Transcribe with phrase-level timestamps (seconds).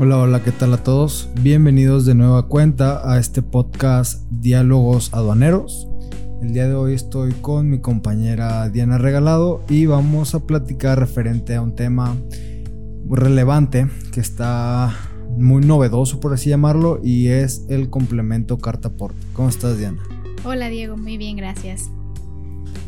[0.00, 1.28] Hola, hola, ¿qué tal a todos?
[1.42, 5.88] Bienvenidos de nueva cuenta a este podcast Diálogos Aduaneros.
[6.40, 11.56] El día de hoy estoy con mi compañera Diana Regalado y vamos a platicar referente
[11.56, 12.16] a un tema
[13.10, 14.94] relevante que está
[15.36, 19.18] muy novedoso, por así llamarlo, y es el complemento carta porte.
[19.32, 20.00] ¿Cómo estás, Diana?
[20.44, 21.90] Hola, Diego, muy bien, gracias.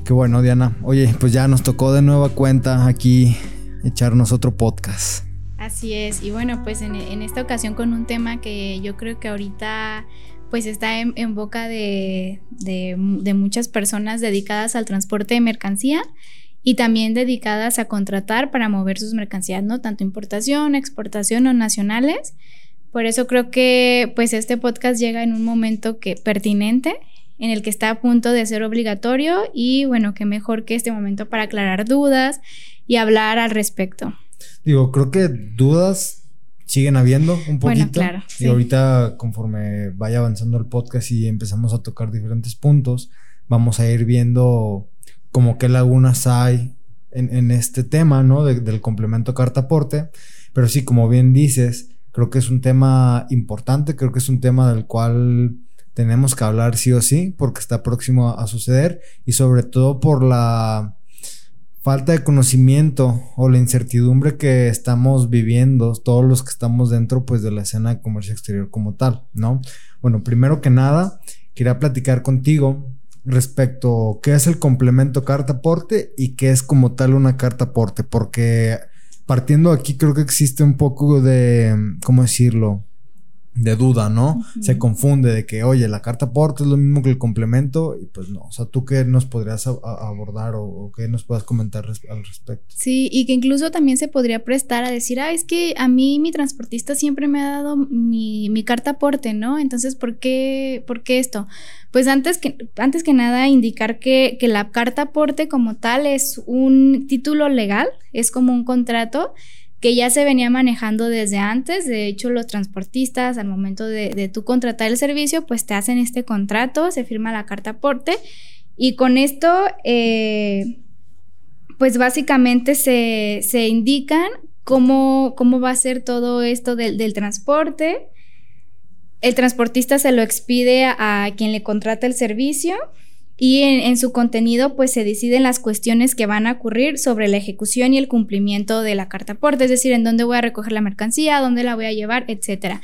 [0.05, 0.77] Qué bueno, Diana.
[0.85, 3.37] Oye, pues ya nos tocó de nueva cuenta aquí
[3.83, 5.30] echarnos otro podcast.
[5.61, 9.29] Así es, y bueno, pues en, esta ocasión con un tema que yo creo que
[9.29, 10.07] ahorita
[10.49, 12.41] pues está en, boca de,
[12.97, 16.01] muchas personas dedicadas al transporte de mercancía
[16.63, 19.83] y también dedicadas a contratar para mover sus mercancías, ¿no?
[19.83, 22.33] Tanto importación, exportación o nacionales.
[22.91, 26.97] Por eso creo que pues este podcast llega en un momento que pertinente
[27.39, 30.91] en el que está a punto de ser obligatorio y bueno, que mejor que este
[30.91, 32.41] momento para aclarar dudas
[32.87, 34.15] y hablar al respecto.
[34.65, 36.25] Digo, creo que dudas
[36.67, 37.63] siguen habiendo un poquito.
[37.63, 38.23] Bueno, claro.
[38.39, 43.11] Y ahorita, conforme vaya avanzando el podcast y empezamos a tocar diferentes puntos,
[43.49, 44.89] vamos a ir viendo
[45.33, 46.77] como qué lagunas hay
[47.13, 48.45] en, este tema, ¿no?
[48.45, 50.11] del complemento carta-aporte.
[50.53, 54.41] Pero sí, como bien dices, creo que es un tema importante, creo que es un
[54.41, 55.57] tema del cual
[55.95, 60.23] tenemos que hablar sí o sí, porque está próximo a suceder y sobre todo por
[60.23, 60.97] la
[61.81, 67.43] falta de conocimiento o la incertidumbre que estamos viviendo, todos los que estamos dentro pues
[67.43, 69.61] de la escena de comercio exterior como tal, ¿no?
[70.03, 71.21] Bueno, primero que nada,
[71.55, 72.91] quería platicar contigo
[73.25, 77.67] respecto a qué es el complemento carta aporte y qué es como tal una carta
[77.67, 78.79] aporte, porque
[79.27, 82.85] partiendo aquí creo que existe un poco de, ¿cómo decirlo?
[83.55, 84.45] De duda, ¿no?
[84.61, 88.07] Se confunde de que, oye, la carta aporte es lo mismo que el complemento y
[88.07, 88.43] pues no.
[88.43, 92.65] O sea, ¿tú qué nos podrías abordar o, qué nos puedas comentar al respecto?
[92.69, 96.21] Sí, y que incluso también se podría prestar a decir, ah, es que a mí
[96.21, 99.59] mi transportista siempre me ha dado mi, mi carta aporte, ¿no?
[99.59, 101.49] Entonces, ¿por qué, ¿por qué esto?
[101.91, 106.41] Pues antes que, antes que nada, indicar que, que la carta aporte como tal es
[106.47, 109.35] un título legal, es como un contrato
[109.81, 111.87] que ya se venía manejando desde antes.
[111.87, 115.99] De hecho, los transportistas al momento de, de tú contratar el servicio, pues te hacen
[115.99, 118.19] este contrato, se firma la carta aporte
[118.83, 119.53] y con esto,
[119.85, 120.79] eh,
[121.79, 124.31] pues básicamente se, se indican
[124.65, 128.09] cómo, cómo, va a ser todo esto del, del transporte.
[129.21, 132.75] El transportista se lo expide a, a quien le contrata el servicio
[133.43, 137.39] y en, su contenido pues se deciden las cuestiones que van a ocurrir sobre la
[137.39, 140.73] ejecución y el cumplimiento de la carta aporte, es decir, en dónde voy a recoger
[140.73, 142.83] la mercancía, dónde la voy a llevar, etcétera.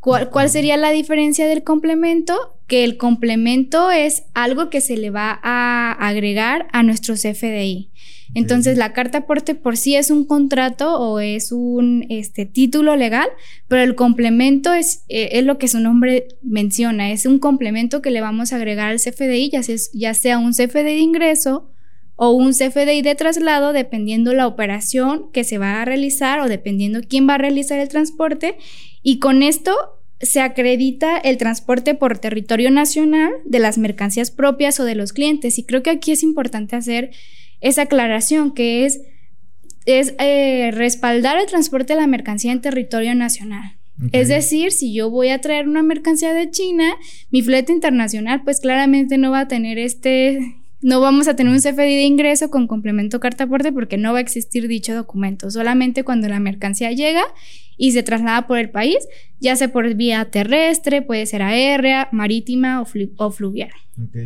[0.00, 2.56] ¿Cuál, ¿Cuál, sería la diferencia del complemento?
[2.68, 7.90] Que el complemento es algo que se le va a agregar a nuestro CFDI.
[8.34, 13.28] Entonces, la carta aporte por sí es un contrato o es un este, título legal,
[13.68, 18.10] pero el complemento es, eh, es lo que su nombre menciona, es un complemento que
[18.10, 21.68] le vamos a agregar al CFDI, ya sea, ya sea un CFDI de ingreso
[22.16, 27.00] o un CFDI de traslado, dependiendo la operación que se va a realizar o dependiendo
[27.06, 28.56] quién va a realizar el transporte.
[29.02, 29.74] Y con esto
[30.20, 35.58] se acredita el transporte por territorio nacional de las mercancías propias o de los clientes.
[35.58, 37.10] Y creo que aquí es importante hacer
[37.62, 39.00] esa aclaración que es,
[39.86, 43.78] es eh, respaldar el transporte de la mercancía en territorio nacional.
[44.10, 46.96] Es decir, si yo voy a traer una mercancía de China,
[47.30, 51.60] mi flete internacional pues claramente no va a tener este, no vamos a tener un
[51.60, 55.50] CFDI de ingreso con complemento carta aporte porque no va a existir dicho documento.
[55.50, 57.22] Solamente cuando la mercancía llega
[57.76, 58.98] y se traslada por el país,
[59.40, 63.70] ya sea por vía terrestre, puede ser aérea, marítima o, fluvial.
[64.00, 64.16] Ok.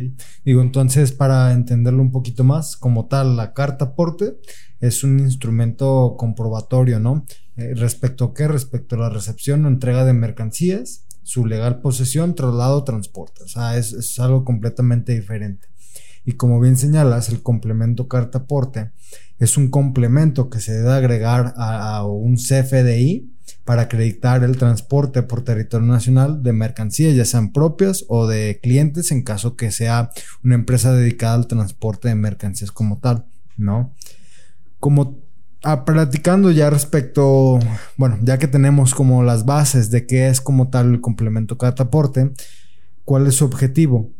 [0.43, 4.37] Digo, entonces, para entenderlo un poquito más, como tal, la carta aporte
[4.79, 7.25] es un instrumento comprobatorio, ¿no?
[7.55, 8.47] Eh, ¿Respecto a qué?
[8.47, 13.43] Respecto a la recepción o entrega de mercancías, su legal posesión, traslado, transporte.
[13.43, 15.67] O sea, es algo completamente diferente.
[16.27, 18.91] Y como bien señalas, el complemento carta aporte
[19.39, 23.31] es un complemento que se debe agregar a, un CFDI
[23.63, 29.13] para acreditar el transporte por territorio nacional de mercancías, ya sean propias o de clientes,
[29.13, 30.11] en caso que sea
[30.43, 33.23] una empresa dedicada al transporte de mercancías como tal,
[33.55, 33.93] ¿no?
[34.81, 35.21] Como
[35.63, 37.57] ah, platicando ya respecto,
[37.95, 42.33] bueno, ya que tenemos como las bases de qué es como tal el complemento aporte,
[43.05, 44.11] ¿cuál es su objetivo?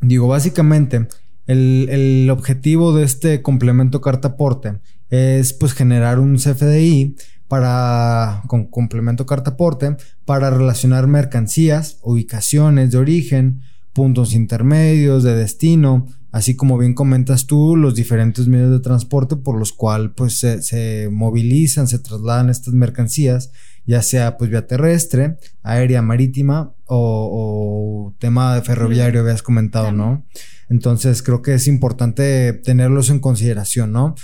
[0.00, 1.06] Digo, básicamente,
[1.46, 4.80] el, objetivo de este complemento carta aporte
[5.10, 7.16] es pues generar un CFDI
[7.48, 13.60] para con complemento carta aporte para relacionar mercancías, ubicaciones de origen,
[13.92, 19.58] puntos intermedios de destino, así como bien comentas tú, los diferentes medios de transporte por
[19.58, 23.52] los cuales pues se, movilizan, se trasladan estas mercancías,
[23.86, 30.24] ya sea pues vía terrestre, aérea, marítima o, tema de ferroviario, habías comentado, ¿no?
[30.68, 34.14] Entonces creo que es importante tenerlos en consideración, ¿no?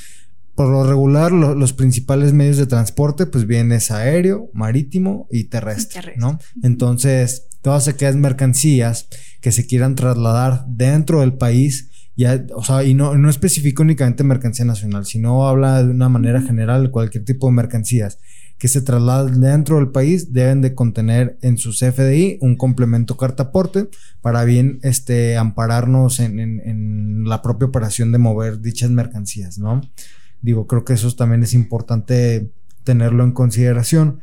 [0.54, 6.14] Por lo regular, los principales medios de transporte, pues bien es aéreo, marítimo y terrestre,
[6.18, 6.38] ¿no?
[6.62, 9.08] Entonces, todas aquellas mercancías
[9.40, 14.22] que se quieran trasladar dentro del país, ya, o sea, y no, no especifica únicamente
[14.22, 18.18] mercancía nacional, sino habla de una manera general de cualquier tipo de mercancías
[18.60, 23.44] que se trasladen dentro del país deben de contener en su CFDI un complemento carta
[23.44, 23.88] aporte
[24.20, 29.80] para bien este, ampararnos en, en la propia operación de mover dichas mercancías, ¿no?
[30.42, 32.50] Digo, creo que eso también es importante
[32.84, 34.20] tenerlo en consideración.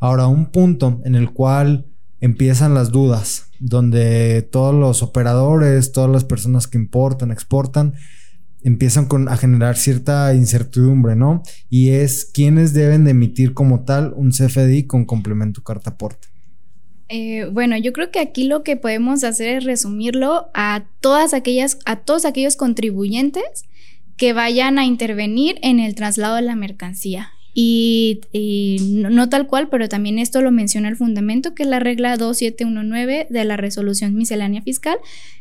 [0.00, 1.86] Ahora, un punto en el cual
[2.20, 7.94] empiezan las dudas, donde todos los operadores, todas las personas que importan, exportan,
[8.66, 11.44] empiezan a generar cierta incertidumbre, ¿no?
[11.70, 16.26] Y es quiénes deben de emitir como tal un CFDI con complemento carta aporte.
[17.08, 21.78] Eh, bueno, yo creo que aquí lo que podemos hacer es resumirlo a todas aquellas,
[21.84, 23.66] a todos aquellos contribuyentes
[24.16, 27.30] que vayan a intervenir en el traslado de la mercancía.
[27.54, 28.20] Y,
[28.82, 33.28] no, tal cual, pero también esto lo menciona el fundamento, que es la regla 2719
[33.30, 34.98] de la resolución miscelánea fiscal,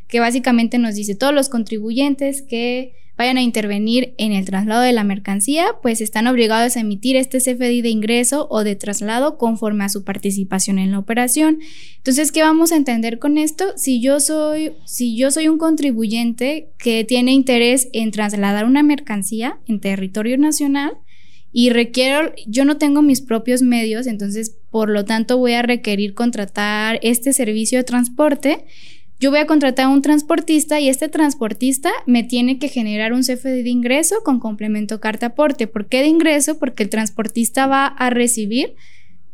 [0.08, 4.94] que básicamente nos dice todos los contribuyentes que vayan a intervenir en el traslado de
[4.94, 9.84] la mercancía, pues están obligados a emitir este CFDI de ingreso o de traslado conforme
[9.84, 11.60] a su participación en la operación.
[11.98, 13.66] Entonces, ¿qué vamos a entender con esto?
[13.78, 19.60] Si yo soy, si yo soy un contribuyente que tiene interés en trasladar una mercancía
[19.68, 20.94] en territorio nacional,
[21.58, 26.14] y requiero, yo no tengo mis propios medios, entonces por lo tanto voy a requerir
[26.14, 28.66] contratar este servicio de transporte
[29.20, 33.22] yo voy a contratar a un transportista y este transportista me tiene que generar un
[33.22, 35.68] CFD de ingreso con complemento carta aporte.
[35.68, 36.60] ¿Por qué de ingreso?
[36.60, 38.76] Porque el transportista va a recibir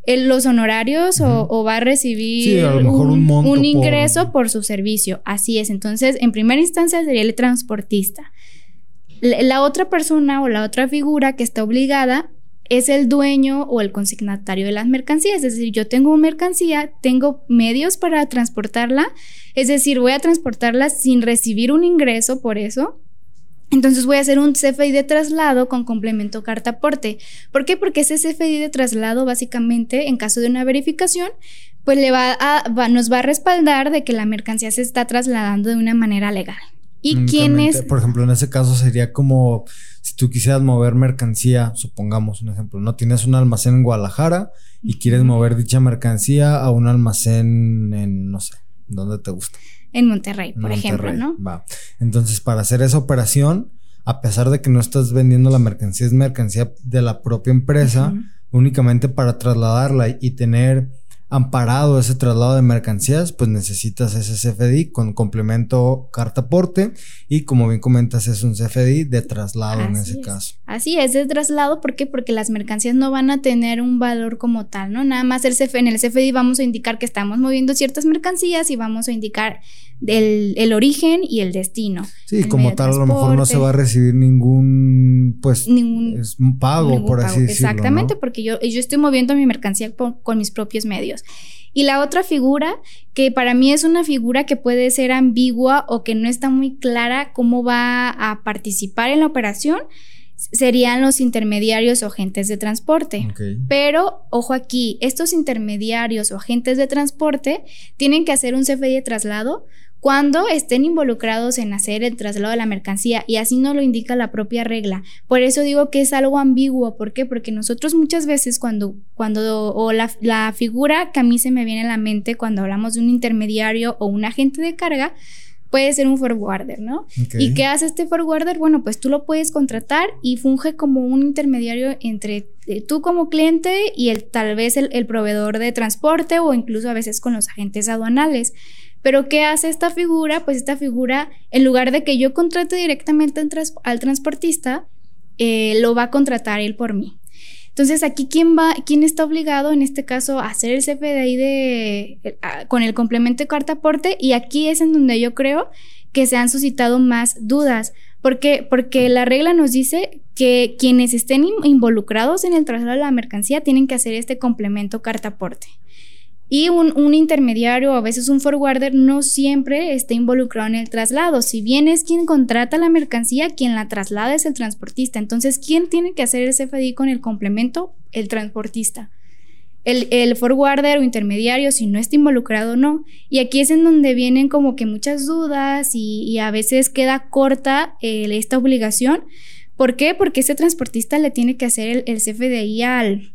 [0.07, 4.49] los honorarios o, va a recibir un, ingreso por...
[4.49, 5.21] su servicio.
[5.25, 5.69] Así es.
[5.69, 8.31] Entonces, en primera instancia sería el transportista.
[9.21, 12.29] la otra persona o la otra figura que está obligada
[12.71, 15.43] es el dueño o el consignatario de las mercancías.
[15.43, 19.09] Es decir, yo tengo una mercancía, tengo medios para transportarla,
[19.55, 22.97] es decir, voy a transportarla sin recibir un ingreso por eso.
[23.71, 27.17] Entonces voy a hacer un CFI de traslado con complemento carta aporte.
[27.51, 27.75] ¿Por qué?
[27.75, 31.29] Porque ese CFI de traslado básicamente en caso de una verificación
[31.83, 35.71] pues le va a, nos va a respaldar de que la mercancía se está trasladando
[35.71, 36.55] de una manera legal.
[37.01, 37.81] ¿Y quién es?
[37.81, 39.65] Por ejemplo, en ese caso sería como
[40.01, 44.51] si tú quisieras mover mercancía, supongamos un ejemplo, no tienes un almacén en Guadalajara
[44.81, 48.55] y quieres mover dicha mercancía a un almacén en, no sé,
[48.87, 49.57] ¿dónde te gusta?
[49.93, 51.35] En Monterrey, por ejemplo, ¿no?
[51.41, 51.65] Va.
[51.99, 53.71] Entonces, para hacer esa operación,
[54.05, 58.13] a pesar de que no estás vendiendo la mercancía, es mercancía de la propia empresa,
[58.51, 60.89] únicamente para trasladarla y tener
[61.31, 66.91] amparado ese traslado de mercancías, pues necesitas ese CFDI con complemento carta aporte
[67.29, 70.55] y como bien comentas es un CFDI de traslado en ese caso.
[70.65, 72.05] Así es, de traslado, ¿por qué?
[72.05, 75.05] Porque las mercancías no van a tener un valor como tal, ¿no?
[75.05, 78.69] Nada más el CF, en el CFDI vamos a indicar que estamos moviendo ciertas mercancías
[78.69, 79.61] y vamos a indicar
[80.07, 82.05] el origen y el destino.
[82.25, 86.21] Sí, como tal a lo mejor no se va a recibir ningún, pues, ningún,
[86.59, 87.69] pago, por así decirlo.
[87.69, 91.23] Exactamente, porque yo, yo estoy moviendo mi mercancía con mis propios medios.
[91.73, 92.75] Y la otra figura,
[93.13, 96.77] que para mí es una figura que puede ser ambigua o que no está muy
[96.77, 99.79] clara cómo va a participar en la operación,
[100.35, 103.27] serían los intermediarios o agentes de transporte.
[103.69, 107.63] Pero, ojo aquí, estos intermediarios o agentes de transporte
[107.95, 109.65] tienen que hacer un CFDI de traslado
[110.01, 114.15] cuando estén involucrados en hacer el traslado de la mercancía y así no lo indica
[114.15, 115.03] la propia regla.
[115.27, 116.97] Por eso digo que es algo ambiguo.
[116.97, 117.27] ¿Por qué?
[117.27, 121.65] Porque nosotros muchas veces cuando, cuando, o la, la figura que a mí se me
[121.65, 125.13] viene a la mente cuando hablamos de un intermediario o un agente de carga,
[125.69, 127.07] puede ser un forwarder, ¿no?
[127.39, 128.57] ¿Y qué hace este forwarder?
[128.57, 133.29] Bueno, pues tú lo puedes contratar y funge como un intermediario entre eh, tú como
[133.29, 137.33] cliente y el, tal vez el, el, proveedor de transporte o incluso a veces con
[137.33, 138.53] los agentes aduanales.
[139.01, 140.45] Pero ¿qué hace esta figura?
[140.45, 143.41] Pues esta figura, en lugar de que yo contrate directamente
[143.83, 144.85] al transportista,
[145.37, 147.17] eh, lo va a contratar él por mí.
[147.69, 152.19] Entonces, aquí, ¿quién va, quién está obligado en este caso a hacer el CFDI de,
[152.23, 154.17] eh, con el complemento de carta aporte?
[154.19, 155.69] Y aquí es en donde yo creo
[156.11, 157.93] que se han suscitado más dudas.
[158.21, 158.67] ¿Por qué?
[158.69, 163.61] Porque la regla nos dice que quienes estén involucrados en el traslado de la mercancía
[163.61, 165.67] tienen que hacer este complemento carta aporte.
[166.53, 171.41] Y un, un, intermediario a veces un forwarder no siempre está involucrado en el traslado.
[171.41, 175.17] Si bien es quien contrata la mercancía, quien la traslada es el transportista.
[175.17, 177.93] Entonces, ¿quién tiene que hacer el CFDI con el complemento?
[178.11, 179.11] El transportista.
[179.85, 183.05] El, el, forwarder o intermediario, si no está involucrado o no.
[183.29, 187.29] Y aquí es en donde vienen como que muchas dudas y, y a veces queda
[187.29, 189.23] corta eh, esta obligación.
[189.77, 190.15] ¿Por qué?
[190.15, 193.31] Porque ese transportista le tiene que hacer el, el CFDI al,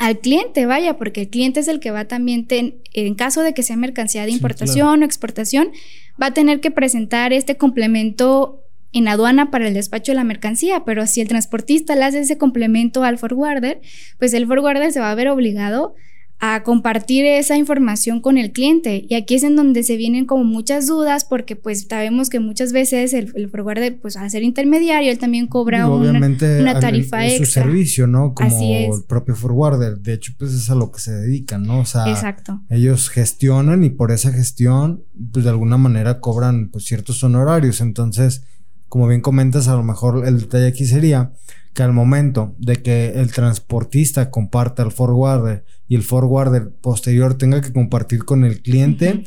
[0.00, 3.62] al cliente, vaya, porque el cliente es el que va también, en caso de que
[3.62, 5.72] sea mercancía de importación o exportación,
[6.20, 10.84] va a tener que presentar este complemento en aduana para el despacho de la mercancía,
[10.86, 13.82] pero si el transportista le hace ese complemento al forwarder,
[14.18, 15.94] pues el forwarder se va a ver obligado
[16.42, 19.04] a compartir esa información con el cliente.
[19.06, 22.72] Y aquí es en donde se vienen como muchas dudas porque pues sabemos que muchas
[22.72, 27.36] veces el, el forwarder, pues al ser intermediario, él también cobra una, una, tarifa es
[27.36, 28.32] su servicio, ¿no?
[28.32, 29.98] Como el propio forwarder.
[29.98, 31.80] De hecho, pues es a lo que se dedican, ¿no?
[31.80, 32.62] O sea, Exacto.
[32.70, 37.82] ellos gestionan y por esa gestión, pues de alguna manera cobran pues ciertos honorarios.
[37.82, 38.44] Entonces,
[38.88, 41.32] como bien comentas, a lo mejor el detalle aquí sería
[41.74, 47.60] que al momento de que el transportista comparta el forwarder y el forwarder posterior tenga
[47.60, 49.24] que compartir con el cliente,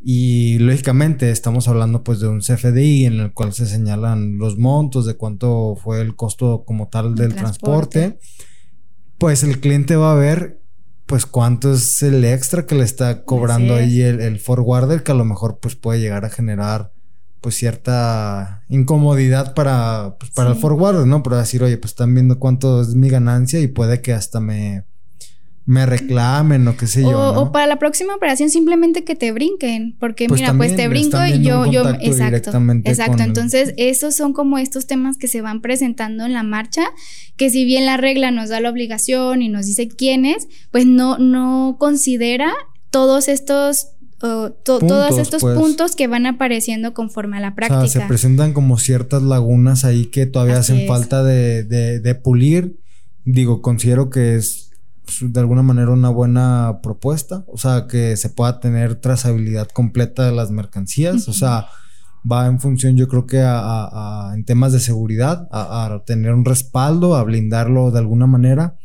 [0.00, 5.06] y lógicamente estamos hablando pues de un CFDI en el cual se señalan los montos
[5.06, 8.18] de cuánto fue el costo como tal del transporte.
[9.18, 10.60] pues el cliente va a ver
[11.06, 15.16] pues cuánto es el extra que le está cobrando ahí el, el forwarder que a
[15.16, 16.92] lo mejor pues puede llegar a generar
[17.40, 21.22] pues cierta incomodidad para, pues, para el forward, ¿no?
[21.22, 24.84] Para decir, oye, pues están viendo cuánto es mi ganancia y puede que hasta me,
[25.68, 27.10] me reclamen o qué sé yo.
[27.10, 27.42] ¿no?
[27.42, 31.18] O para la próxima operación simplemente que te brinquen, porque pues mira, pues te brinco
[31.26, 33.22] y yo, yo, exacto, exacto.
[33.22, 36.86] Entonces, esos son como estos temas que se van presentando en la marcha,
[37.36, 41.18] que si bien la regla nos da la obligación y nos dice quiénes, pues no,
[41.18, 42.54] no considera
[42.88, 45.56] todos estos todos estos pues.
[45.56, 47.82] puntos que van apareciendo conforme a la práctica.
[47.82, 52.80] O sea, se presentan como ciertas lagunas ahí que todavía hacen falta de, de, pulir.
[53.24, 54.70] Digo, considero que es
[55.04, 57.44] pues, de alguna manera una buena propuesta.
[57.46, 61.28] O sea, que se pueda tener trazabilidad completa de las mercancías.
[61.28, 61.68] O sea,
[62.30, 67.14] va en función, yo creo que a, en temas de seguridad, a, tener un respaldo,
[67.14, 68.76] a blindarlo de alguna manera.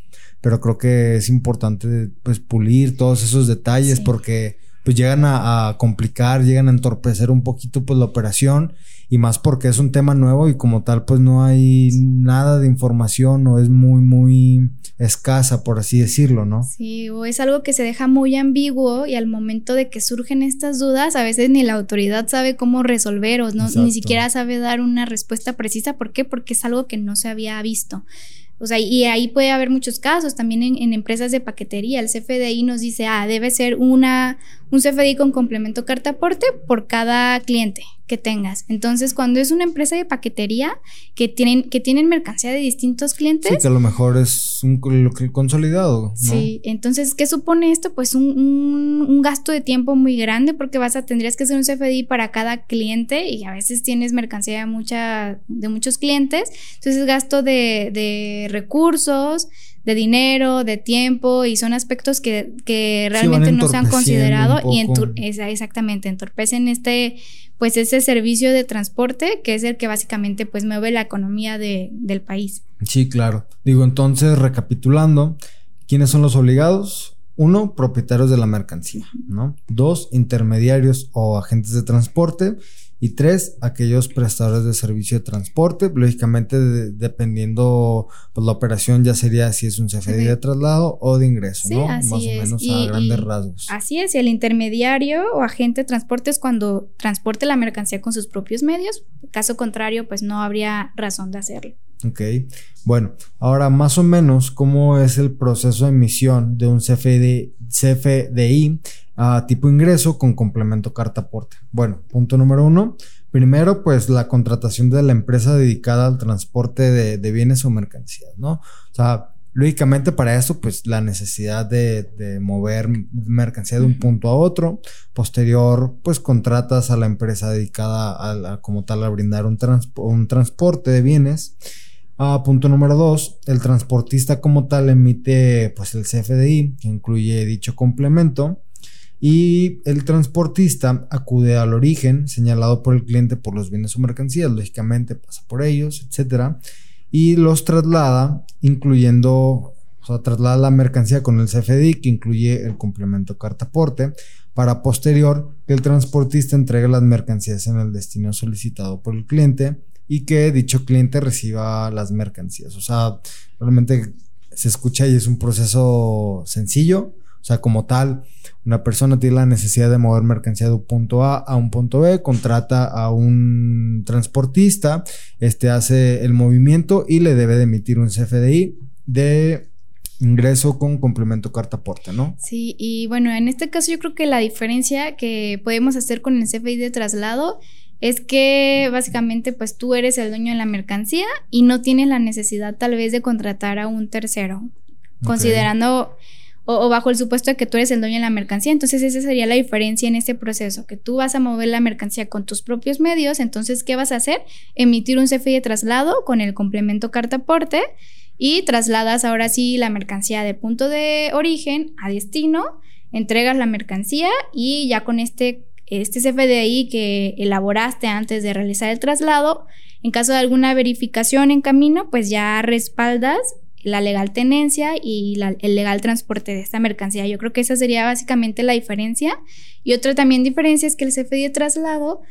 [0.41, 6.43] Pero creo que es importante pues pulir todos esos detalles porque pues llegan a, complicar,
[6.43, 8.73] llegan a entorpecer un poquito pues la operación
[9.09, 12.67] y más porque es un tema nuevo y como tal pues no hay nada de
[12.67, 16.63] información o es muy muy escasa por así decirlo, ¿no?
[16.63, 20.43] Sí, o es algo que se deja muy ambiguo y al momento de que surgen
[20.43, 24.57] estas dudas a veces ni la autoridad sabe cómo resolver o no, ni siquiera sabe
[24.57, 26.25] dar una respuesta precisa, ¿por qué?
[26.25, 28.03] Porque es algo que no se había visto.
[28.59, 32.63] O sea, y ahí puede haber muchos casos, también en, empresas de paquetería, el CFDI
[32.63, 34.37] nos dice, ah, debe ser una,
[34.71, 38.65] un CFDI con complemento carta aporte por cada cliente que tengas.
[38.67, 40.77] Entonces, cuando es una empresa de paquetería
[41.15, 43.51] que tienen, que tienen mercancía de distintos clientes.
[43.51, 44.79] Sí, que a lo mejor es un
[45.31, 46.09] consolidado.
[46.09, 46.15] ¿no?
[46.15, 47.93] Sí, entonces, ¿qué supone esto?
[47.93, 51.63] Pues un, un, gasto de tiempo muy grande porque vas a, tendrías que hacer un
[51.63, 56.51] CFDI para cada cliente y a veces tienes mercancía de, mucha, de muchos clientes.
[56.75, 59.47] Entonces, gasto de, de recursos
[59.83, 64.85] de dinero, de tiempo, y son aspectos que, que realmente no se han considerado y
[65.17, 67.17] exactamente entorpecen este,
[67.63, 71.91] pues ese servicio de transporte que es el que básicamente pues mueve la economía de,
[71.93, 72.63] del país.
[72.81, 73.47] Sí, claro.
[73.63, 75.37] Digo, entonces, recapitulando,
[75.87, 77.15] ¿quiénes son los obligados?
[77.37, 79.55] Uno, propietarios de la mercancía, ¿no?
[79.69, 82.57] Dos, intermediarios o agentes de transporte.
[83.03, 85.91] Y tres, aquellos prestadores de servicio de transporte.
[85.93, 91.25] Lógicamente, dependiendo pues, la operación, ya sería si es un CFDI de traslado o de
[91.25, 91.85] ingreso, ¿no?
[91.85, 93.67] Más o menos a grandes rasgos.
[93.69, 98.13] Así es, y el intermediario o agente de transporte es cuando transporte la mercancía con
[98.13, 99.03] sus propios medios.
[99.31, 101.75] Caso contrario, pues no habría razón de hacerlo.
[102.05, 102.21] Ok,
[102.85, 108.81] bueno, ahora más o menos, ¿cómo es el proceso de emisión de un CFDI, CFDI
[109.15, 111.57] a tipo ingreso con complemento carta aporte.
[111.71, 112.97] Bueno, punto número uno.
[113.31, 118.53] Primero, pues la contratación de la empresa dedicada al transporte de, bienes o mercancías, ¿no?
[118.53, 124.35] O sea, lógicamente para eso, pues la necesidad de, mover mercancía de un punto a
[124.35, 124.81] otro.
[125.13, 129.57] Posterior, pues contratas a la empresa dedicada a, como tal a brindar un,
[129.95, 131.57] un transporte de bienes.
[132.17, 137.75] Ah, punto número dos, el transportista como tal emite pues el CFDI, que incluye dicho
[137.75, 138.61] complemento
[139.19, 144.51] y el transportista acude al origen señalado por el cliente por los bienes o mercancías,
[144.51, 146.59] lógicamente pasa por ellos, etcétera,
[147.09, 152.77] y los traslada, incluyendo O sea, traslada la mercancía con el CFDI que incluye el
[152.77, 154.13] complemento carta aporte
[154.53, 159.77] para posterior que el transportista entregue las mercancías en el destino solicitado por el cliente
[160.07, 162.75] y que dicho cliente reciba las mercancías.
[162.75, 163.19] O sea,
[163.59, 164.13] realmente
[164.53, 167.15] se escucha y es un proceso sencillo.
[167.41, 168.23] O sea, como tal,
[168.65, 171.99] una persona tiene la necesidad de mover mercancía de un punto A a un punto
[171.99, 175.03] B, contrata a un transportista,
[175.39, 179.67] este hace el movimiento y le debe de emitir un CFDI de
[180.21, 182.37] ingreso con complemento carta aporte, ¿no?
[182.39, 186.37] Sí, y bueno, en este caso yo creo que la diferencia que podemos hacer con
[186.37, 187.59] el CFDI de traslado
[188.03, 192.19] es que básicamente pues tú eres el dueño de la mercancía y no tienes la
[192.19, 194.69] necesidad tal vez de contratar a un tercero,
[195.23, 196.17] considerando
[196.65, 198.73] o, bajo el supuesto de que tú eres el dueño de la mercancía.
[198.73, 202.27] Entonces esa sería la diferencia en este proceso, que tú vas a mover la mercancía
[202.27, 204.41] con tus propios medios, entonces ¿qué vas a hacer?
[204.75, 207.83] Emitir un CFI de traslado con el complemento carta aporte
[208.37, 212.65] y trasladas ahora sí la mercancía de punto de origen a destino,
[213.13, 218.99] entregas la mercancía y ya con este, este CFDI que elaboraste antes de realizar el
[218.99, 219.65] traslado,
[220.01, 223.39] en caso de alguna verificación en camino, pues ya respaldas
[223.83, 227.27] la legal tenencia y el legal transporte de esta mercancía.
[227.27, 229.39] Yo creo que esa sería básicamente la diferencia.
[229.83, 232.21] Y otra también diferencia es que el CFDI de traslado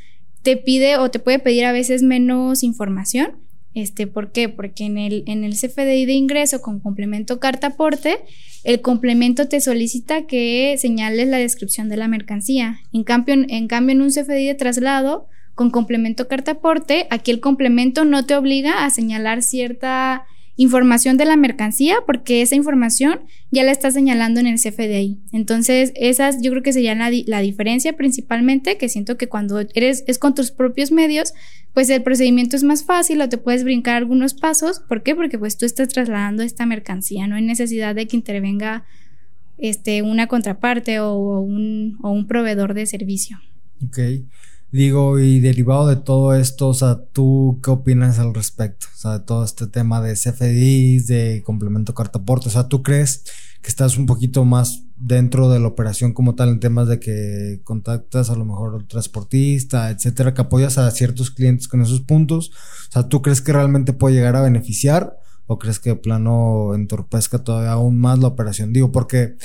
[0.42, 3.41] te pide o te puede pedir a veces menos información
[3.74, 4.48] este, ¿Por qué?
[4.48, 8.18] Porque en el, en el CFDI de ingreso con complemento carta aporte,
[8.64, 12.80] el complemento te solicita que señales la descripción de la mercancía.
[12.92, 17.40] En cambio, en, cambio, en un CFDI de traslado con complemento carta aporte, aquí el
[17.40, 20.24] complemento no te obliga a señalar cierta
[20.56, 25.18] información de la mercancía porque esa información ya la está señalando en el CFDI.
[25.32, 30.04] Entonces, esas yo creo que sería la, la diferencia principalmente, que siento que cuando eres
[30.06, 31.32] es con tus propios medios,
[31.74, 34.80] pues el procedimiento es más fácil o te puedes brincar algunos pasos.
[34.80, 35.14] ¿Por qué?
[35.14, 38.84] Porque pues tú estás trasladando esta mercancía, no hay necesidad de que intervenga
[39.58, 43.38] este, una contraparte o un, o un proveedor de servicio.
[43.84, 43.98] Ok.
[44.72, 48.86] Digo, y derivado de todo esto, o sea, ¿tú qué opinas al respecto?
[48.94, 53.24] O sea, de todo este tema de CFDs, de complemento cartaporte, o sea, ¿tú crees
[53.60, 57.60] que estás un poquito más dentro de la operación como tal en temas de que
[57.64, 62.50] contactas a lo mejor al transportista, etcétera, que apoyas a ciertos clientes con esos puntos?
[62.88, 66.74] O sea, ¿tú crees que realmente puede llegar a beneficiar o crees que de plano
[66.74, 68.72] entorpezca todavía aún más la operación?
[68.72, 69.36] Digo, porque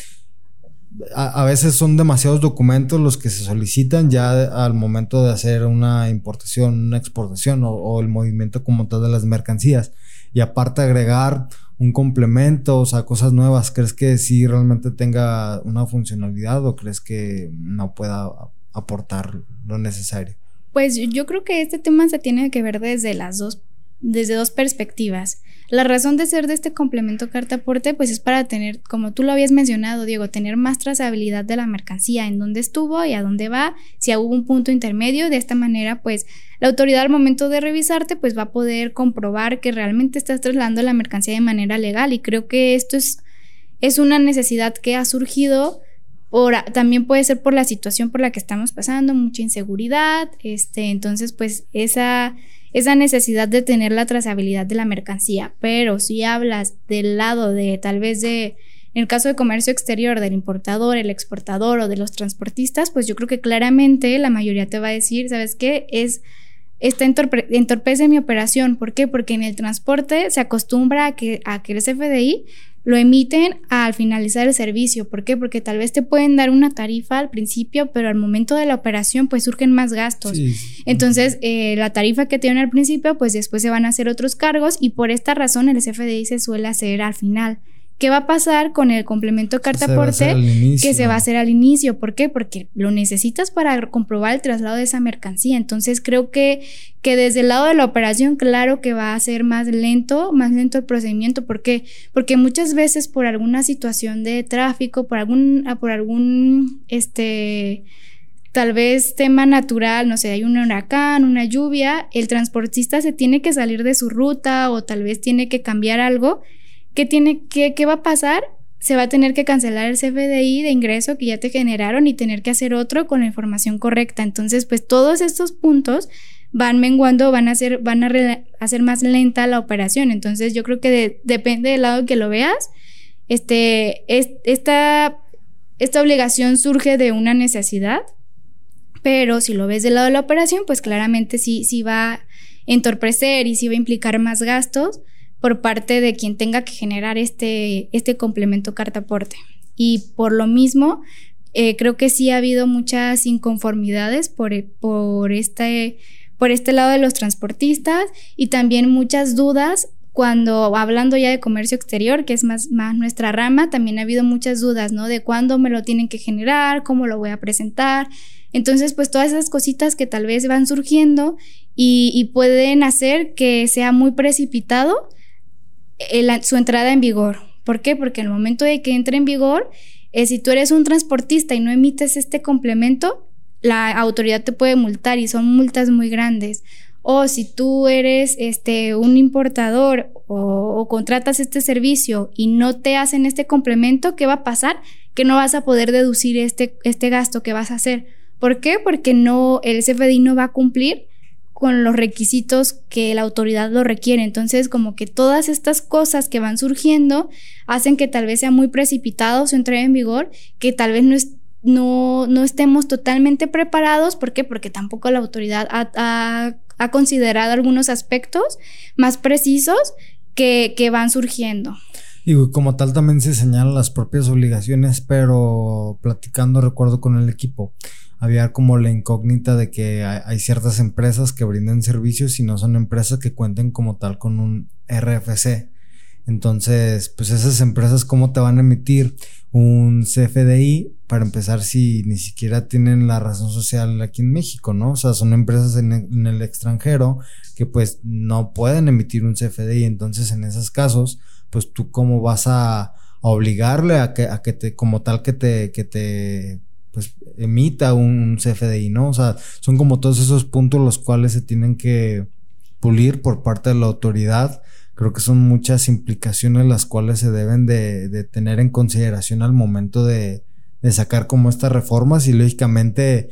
[1.15, 6.10] a, veces son demasiados documentos los que se solicitan ya al momento de hacer una
[6.10, 9.91] importación, una exportación o, el movimiento como tal de las mercancías.
[10.34, 11.48] Y aparte agregar
[11.80, 17.00] un complemento, o sea, cosas nuevas, ¿crees que sí realmente tenga una funcionalidad o crees
[17.02, 18.32] que no pueda
[18.74, 20.36] aportar lo necesario?
[20.74, 23.62] Pues yo creo que este tema se tiene que ver desde las dos,
[24.00, 25.42] desde dos perspectivas.
[25.69, 29.23] La razón de ser de este complemento carta aporte pues es para tener, como tú
[29.23, 33.21] lo habías mencionado, Diego, tener más trazabilidad de la mercancía, en dónde estuvo y a
[33.21, 36.25] dónde va, si hubo un punto intermedio, de esta manera pues
[36.62, 40.82] la autoridad al momento de revisarte pues va a poder comprobar que realmente estás trasladando
[40.84, 42.13] la mercancía de manera legal.
[42.13, 43.19] Y creo que esto es,
[43.82, 45.82] es una necesidad que ha surgido
[46.30, 50.91] por, también puede ser por la situación por la que estamos pasando, mucha inseguridad, este,
[50.91, 52.36] entonces pues esa
[52.73, 55.53] esa necesidad de tener la trazabilidad de la mercancía.
[55.60, 58.56] Pero si hablas del lado de tal vez de,
[58.93, 63.08] en el caso de comercio exterior, del importador, el exportador o de los transportistas, pues
[63.08, 65.88] yo creo que claramente la mayoría te va a decir, ¿sabes qué?
[65.91, 66.21] Es
[66.80, 68.75] esta entorpece mi operación.
[68.75, 69.08] ¿Por qué?
[69.08, 72.45] Porque en el transporte se acostumbra a que, a que el CFDI
[72.88, 75.10] lo emiten al finalizar el servicio.
[75.10, 75.36] ¿Por qué?
[75.36, 78.76] Porque tal vez te pueden dar una tarifa al principio, pero al momento de la
[78.76, 80.39] operación pues surgen más gastos.
[80.86, 84.38] Entonces, eh, la tarifa que tienen al principio, pues después se van a hacer otros
[84.38, 87.60] cargos y por esta razón el CFDI se suele hacer al final.
[87.98, 90.36] ¿Qué va a pasar con el complemento carta aporte
[90.80, 91.98] que se va a hacer al inicio?
[91.98, 92.30] ¿Por qué?
[92.30, 95.58] Porque lo necesitas para comprobar el traslado de esa mercancía.
[95.58, 96.62] Entonces creo que,
[97.02, 100.52] que desde el lado de la operación, claro que va a ser más lento, más
[100.52, 101.46] lento el procedimiento.
[101.48, 101.86] ¿Por qué?
[102.14, 107.84] Porque muchas veces por alguna situación de tráfico, por algún, ah, por algún, este,
[108.52, 113.42] tal vez tema natural, no sé, hay un huracán, una lluvia, el transportista se tiene
[113.42, 116.44] que salir de su ruta o tal vez tiene que cambiar algo
[116.98, 118.44] ¿Qué, tiene, qué, qué va a pasar?
[118.80, 122.16] Se va a tener que cancelar el CFDI de ingreso que ya te generaron y
[122.16, 124.24] tener que hacer otro con la información correcta.
[124.24, 126.10] Entonces, pues todos estos puntos
[126.52, 130.10] van menguando, van a hacer, van a hacer más lenta la operación.
[130.10, 132.72] Entonces, yo creo que depende del lado que lo veas.
[133.28, 135.20] Este, esta,
[135.78, 138.02] esta obligación surge de una necesidad,
[139.04, 142.20] pero si lo ves del lado de la operación, pues claramente sí, sí va a
[142.66, 145.02] entorpecer y sí va a implicar más gastos
[145.39, 149.36] por parte de quien tenga que generar este, este complemento carta aporte.
[149.76, 151.02] Y por lo mismo,
[151.54, 155.97] eh, creo que sí ha habido muchas inconformidades por, por, este,
[156.38, 161.76] por este lado de los transportistas y también muchas dudas cuando hablando ya de comercio
[161.76, 165.08] exterior, que es más, más nuestra rama, también ha habido muchas dudas, ¿no?
[165.08, 168.08] De cuándo me lo tienen que generar, cómo lo voy a presentar.
[168.52, 171.38] Entonces, pues todas esas cositas que tal vez van surgiendo
[171.76, 175.08] y, pueden hacer que sea muy precipitado
[176.42, 177.40] su entrada en vigor.
[177.64, 177.96] ¿Por qué?
[177.96, 179.70] Porque el momento de que entre en vigor,
[180.14, 183.28] eh, si tú eres un transportista y no emites este complemento,
[183.62, 186.64] la autoridad te puede multar y son multas muy grandes.
[187.02, 192.98] O si tú eres este, un importador o, o, contratas este servicio y no te
[192.98, 194.78] hacen este complemento, ¿qué va a pasar?
[195.14, 198.08] Que no vas a poder deducir este, este gasto que vas a hacer.
[198.40, 198.78] ¿Por qué?
[198.84, 201.07] Porque no, el CFDI no va a cumplir
[201.58, 204.24] con los requisitos que la autoridad lo requiere.
[204.24, 207.32] Entonces, como que todas estas cosas que van surgiendo
[207.65, 211.17] hacen que tal vez sea muy precipitado su entrega en vigor, que tal vez no,
[211.63, 214.15] no, no estemos totalmente preparados.
[214.15, 214.43] ¿Por qué?
[214.43, 218.60] Porque tampoco la autoridad ha, ha, considerado algunos aspectos
[218.96, 219.96] más precisos
[220.36, 221.76] que, que van surgiendo.
[222.24, 227.74] Y como tal también se señalan las propias obligaciones, pero platicando recuerdo con el equipo,
[228.19, 232.75] había como la incógnita de que hay, ciertas empresas que brinden servicios y no son
[232.75, 235.69] empresas que cuenten como tal con un RFC.
[236.25, 239.15] Entonces, pues esas empresas, ¿cómo te van a emitir
[239.51, 244.91] un CFDI para empezar si ni siquiera tienen la razón social aquí en México, ¿no?
[244.91, 245.93] O sea, son empresas en,
[246.27, 247.19] el extranjero
[247.56, 249.86] que pues no pueden emitir un CFDI.
[249.86, 254.75] Entonces, en esos casos, pues tú cómo vas a, obligarle a que, a que te,
[254.75, 256.62] como tal que te, que te
[256.98, 259.10] pues emita un CFDI, ¿no?
[259.10, 262.26] O sea, son como todos esos puntos los cuales se tienen que
[262.80, 264.64] pulir por parte de la autoridad.
[264.96, 270.06] Creo que son muchas implicaciones las cuales se deben de, tener en consideración al momento
[270.06, 270.44] de,
[270.90, 273.30] sacar como estas reformas y lógicamente,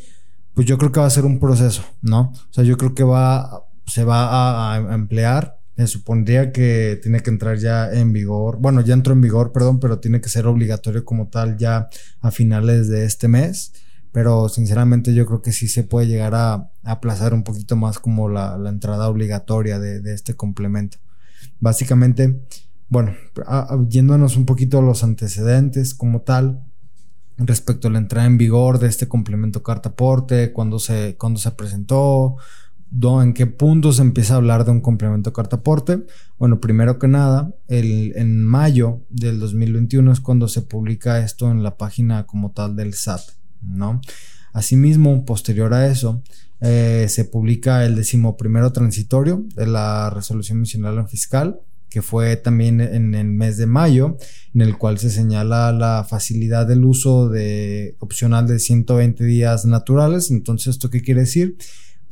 [0.53, 2.33] pues yo creo que va a ser un proceso, ¿no?
[2.33, 7.29] O sea, yo creo que va, se va a emplear me supondría que tiene que
[7.29, 8.57] entrar ya en vigor.
[8.59, 11.89] Bueno, ya entró en vigor, perdón, pero tiene que ser obligatorio como tal ya
[12.21, 13.73] a finales de este mes.
[14.13, 18.29] Pero sinceramente yo creo que sí se puede llegar a, aplazar un poquito más como
[18.29, 20.97] la, entrada obligatoria de, este complemento.
[21.59, 22.41] Básicamente,
[22.87, 23.13] bueno,
[23.89, 26.63] yéndonos un poquito a los antecedentes como tal,
[27.37, 31.51] respecto a la entrada en vigor de este complemento carta aporte, cuándo se, cuándo se
[31.51, 32.37] presentó,
[32.91, 36.05] en qué punto se empieza a hablar de un complemento carta aporte.
[36.37, 41.63] Bueno, primero que nada, el, en mayo del 2021 es cuando se publica esto en
[41.63, 43.21] la página como tal del SAT,
[43.61, 44.01] ¿no?
[44.53, 46.23] Asimismo, posterior a eso,
[46.61, 53.13] eh, se publica el decimoprimero transitorio de la resolución misional fiscal, que fue también en
[53.13, 54.17] el mes de mayo,
[54.53, 60.31] en el cual se señala la facilidad del uso de opcional de 120 días naturales.
[60.31, 61.57] Entonces, ¿esto qué quiere decir?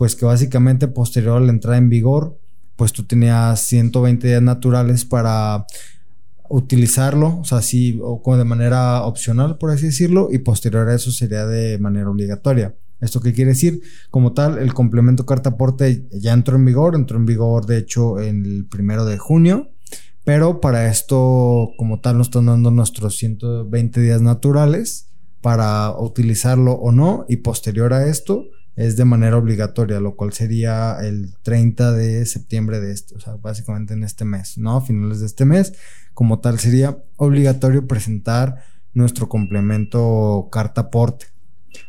[0.04, 2.38] Pues que básicamente posterior a la entrada en vigor,
[2.76, 5.66] pues tú tenías 120 días naturales para
[6.50, 10.94] utilizarlo, o sea, sí, o como de manera opcional, por así decirlo, y posterior a
[10.96, 12.76] eso sería de manera obligatoria.
[13.00, 13.80] ¿Esto qué quiere decir?
[14.12, 18.20] Como tal, el complemento carta aporte ya entró en vigor, entró en vigor de hecho
[18.20, 19.70] el primero de junio,
[20.26, 25.08] pero para esto, como tal, nos están dando nuestros 120 días naturales
[25.40, 28.44] para utilizarlo o no, y posterior a esto,
[28.76, 33.36] es de manera obligatoria, lo cual sería el 30 de septiembre de este, o sea,
[33.36, 34.82] básicamente en este mes, ¿no?
[34.82, 35.74] Finales de este mes,
[36.14, 41.28] como tal sería obligatorio presentar nuestro complemento carta aporte.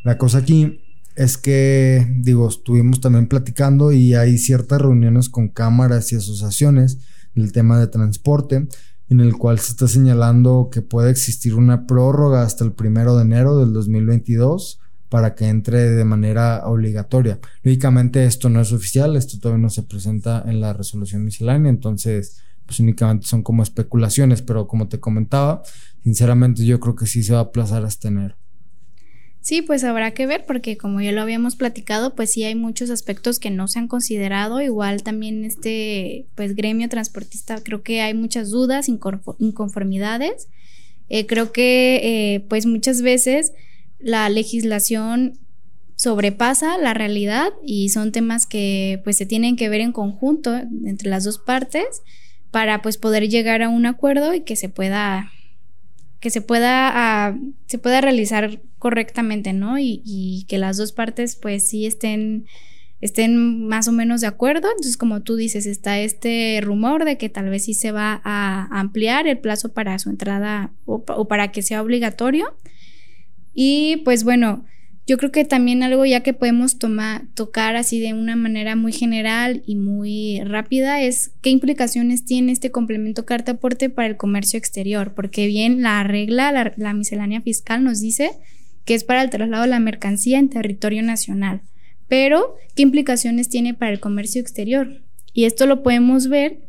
[0.02, 0.80] La cosa aquí
[1.16, 6.98] es que, digo, estuvimos también platicando y hay ciertas reuniones con cámaras y asociaciones
[7.34, 8.68] del tema de transporte,
[9.08, 13.22] en el cual se está señalando que puede existir una prórroga hasta el primero de
[13.22, 17.38] enero del 2022 para que entre de manera obligatoria.
[17.62, 22.42] Lógicamente esto no es oficial, esto todavía no se presenta en la resolución miscelánea, entonces
[22.66, 25.62] pues únicamente son como especulaciones, pero como te comentaba,
[26.02, 28.36] sinceramente yo creo que sí se va a aplazar hasta enero.
[29.44, 32.88] Sí, pues habrá que ver porque como ya lo habíamos platicado, pues sí hay muchos
[32.88, 34.62] aspectos que no se han considerado.
[34.62, 40.48] Igual también este, pues gremio transportista, creo que hay muchas dudas, inconformidades.
[41.10, 43.52] Eh, creo que eh, pues muchas veces
[43.98, 45.38] la legislación
[45.96, 50.54] sobrepasa la realidad y son temas que pues se tienen que ver en conjunto
[50.84, 52.02] entre las dos partes
[52.50, 55.30] para pues poder llegar a un acuerdo y que se pueda
[56.20, 61.68] que se pueda ah, se pueda realizar correctamente no y, que las dos partes pues
[61.68, 62.46] sí estén
[63.00, 64.68] estén más o menos de acuerdo.
[64.68, 68.66] Entonces, como tú dices, está este rumor de que tal vez sí se va a
[68.78, 72.54] ampliar el plazo para su entrada o para que sea obligatorio.
[73.54, 74.64] Y pues bueno,
[75.06, 76.78] yo creo que también algo ya que podemos
[77.34, 82.70] tocar así de una manera muy general y muy rápida es qué implicaciones tiene este
[82.70, 87.84] complemento carta aporte para el comercio exterior, porque bien la regla, la, la miscelánea fiscal
[87.84, 88.30] nos dice
[88.86, 91.60] que es para el traslado de la mercancía en territorio nacional,
[92.08, 95.02] pero qué implicaciones tiene para el comercio exterior.
[95.34, 96.60] Y esto lo podemos ver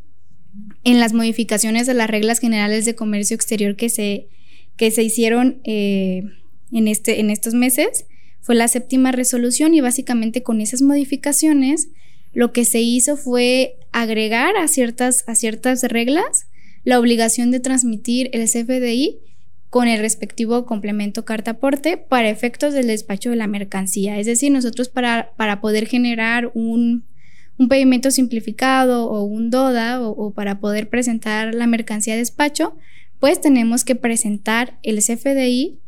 [0.83, 4.27] en las modificaciones de las reglas generales de comercio exterior que se,
[4.75, 6.23] que se hicieron eh,
[6.71, 8.05] en, este, en estos meses
[8.41, 11.89] fue la séptima resolución y básicamente con esas modificaciones
[12.33, 16.47] lo que se hizo fue agregar a ciertas, a ciertas reglas
[16.83, 19.17] la obligación de transmitir el CFDI
[19.69, 24.19] con el respectivo complemento carta aporte para efectos del despacho de la mercancía.
[24.19, 27.03] Es decir, nosotros para, para poder generar un,
[27.57, 32.77] un, pedimento simplificado o un DODA o, o, para poder presentar la mercancía a despacho,
[33.19, 35.79] pues tenemos que presentar el CFDI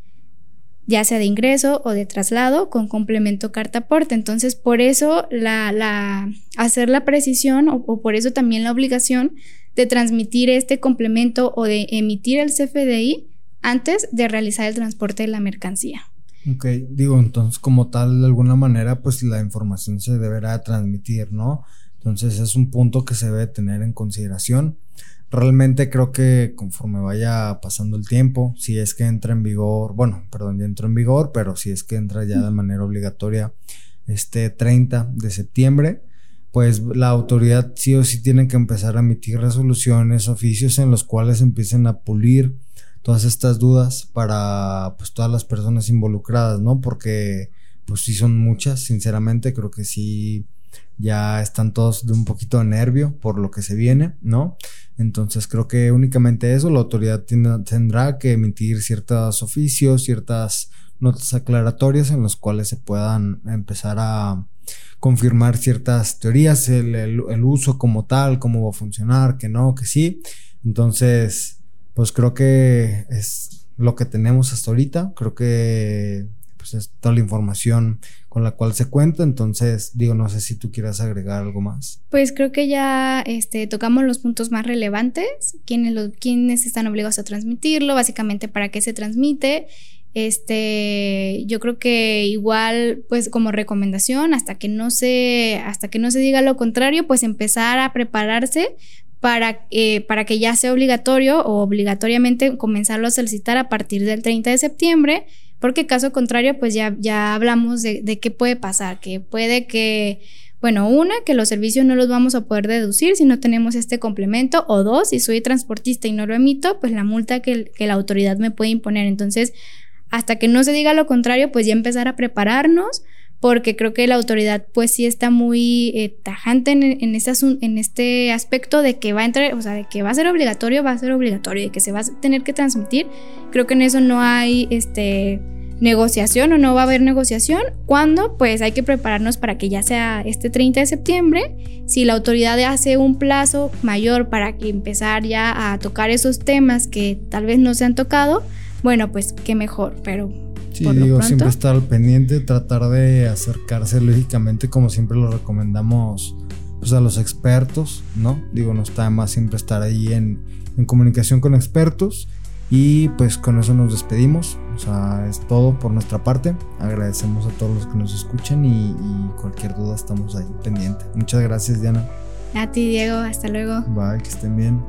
[0.88, 4.16] ya sea de ingreso o de traslado con complemento carta aporte.
[4.16, 9.36] Entonces, por eso la, la hacer la precisión o, por eso también la obligación
[9.76, 13.28] de transmitir este complemento o de emitir el CFDI
[13.62, 16.04] antes de realizar el transporte de la mercancía.
[16.50, 21.66] Ok, digo, entonces como tal, de alguna manera, pues la información se deberá transmitir, ¿no?
[21.98, 24.78] Entonces es un punto que se debe tener en consideración.
[25.30, 30.26] Realmente creo que conforme vaya pasando el tiempo, si es que entra en vigor, bueno,
[30.32, 33.54] perdón, ya entró en vigor, pero si es que entra ya de manera obligatoria
[34.08, 36.02] este 30 de septiembre,
[36.52, 41.04] pues la autoridad sí o sí tiene que empezar a emitir resoluciones, oficios en los
[41.04, 42.56] cuales empiecen a pulir
[43.02, 46.82] todas estas dudas para pues todas las personas involucradas, ¿no?
[46.82, 47.52] Porque
[47.86, 50.46] pues sí son muchas, sinceramente creo que sí
[50.98, 54.58] ya están todos de un poquito de nervio por lo que se viene, ¿no?
[54.98, 62.10] Entonces creo que únicamente eso, la autoridad tendrá que emitir ciertos oficios, ciertas notas aclaratorias
[62.12, 64.48] en los cuales se puedan empezar a
[65.00, 69.86] confirmar ciertas teorías, el, el uso como tal, cómo va a funcionar, que no, que
[69.86, 70.22] sí.
[70.66, 71.60] Entonces,
[71.94, 75.14] pues creo que es lo que tenemos hasta ahorita.
[75.16, 76.28] Creo que
[76.72, 78.00] pues es toda la información
[78.30, 79.24] con la cual se cuenta.
[79.24, 82.02] Entonces, digo, no sé si tú quieras agregar algo más.
[82.10, 87.96] Pues creo que ya este, tocamos los puntos más relevantes, quiénes están obligados a transmitirlo,
[87.96, 89.68] básicamente para qué se transmite.
[90.14, 96.12] Este, yo creo que igual, pues como recomendación, hasta que no se, hasta que no
[96.12, 98.76] se diga lo contrario, pues empezar a prepararse
[99.20, 104.22] para, eh, para que ya sea obligatorio o obligatoriamente comenzarlo a solicitar a partir del
[104.22, 105.26] 30 de septiembre
[105.60, 110.22] porque caso contrario, pues ya, ya hablamos de, de qué puede pasar, que puede que,
[110.62, 114.00] bueno, una, que los servicios no los vamos a poder deducir si no tenemos este
[114.00, 117.88] complemento, o dos, si soy transportista y no lo emito, pues la multa que, que
[117.88, 119.08] la autoridad me puede imponer.
[119.08, 119.54] Entonces,
[120.10, 123.04] hasta que no se diga lo contrario, pues ya empezar a prepararnos
[123.40, 127.78] porque creo que la autoridad pues sí está muy eh, tajante en, en, este en
[127.78, 130.84] este aspecto de que va a entrar, o sea, de que va a ser obligatorio,
[130.84, 133.08] va a ser obligatorio, de que se va a tener que transmitir.
[133.52, 135.40] Creo que en eso no hay este
[135.80, 137.62] negociación o no va a haber negociación.
[137.86, 141.84] Cuando pues hay que prepararnos para que ya sea este 30 de septiembre.
[141.86, 146.88] Si la autoridad hace un plazo mayor para que empezar ya a tocar esos temas
[146.88, 148.44] que tal vez no se han tocado,
[148.84, 150.30] bueno, pues qué mejor, pero
[150.78, 156.36] Sí, digo, siempre estar al pendiente, tratar de acercarse lógicamente, como siempre lo recomendamos
[156.80, 158.42] pues, a los expertos, ¿no?
[158.54, 160.40] Digo, no está de más siempre estar ahí en,
[160.78, 162.28] en comunicación con expertos.
[162.70, 164.58] Y pues con eso nos despedimos.
[164.76, 166.54] O sea, es todo por nuestra parte.
[166.80, 171.06] Agradecemos a todos los que nos escuchan y, y cualquier duda estamos ahí pendiente.
[171.16, 172.06] Muchas gracias, Diana.
[172.54, 173.18] A ti, Diego.
[173.18, 173.82] Hasta luego.
[173.88, 174.82] Bye, que estén bien.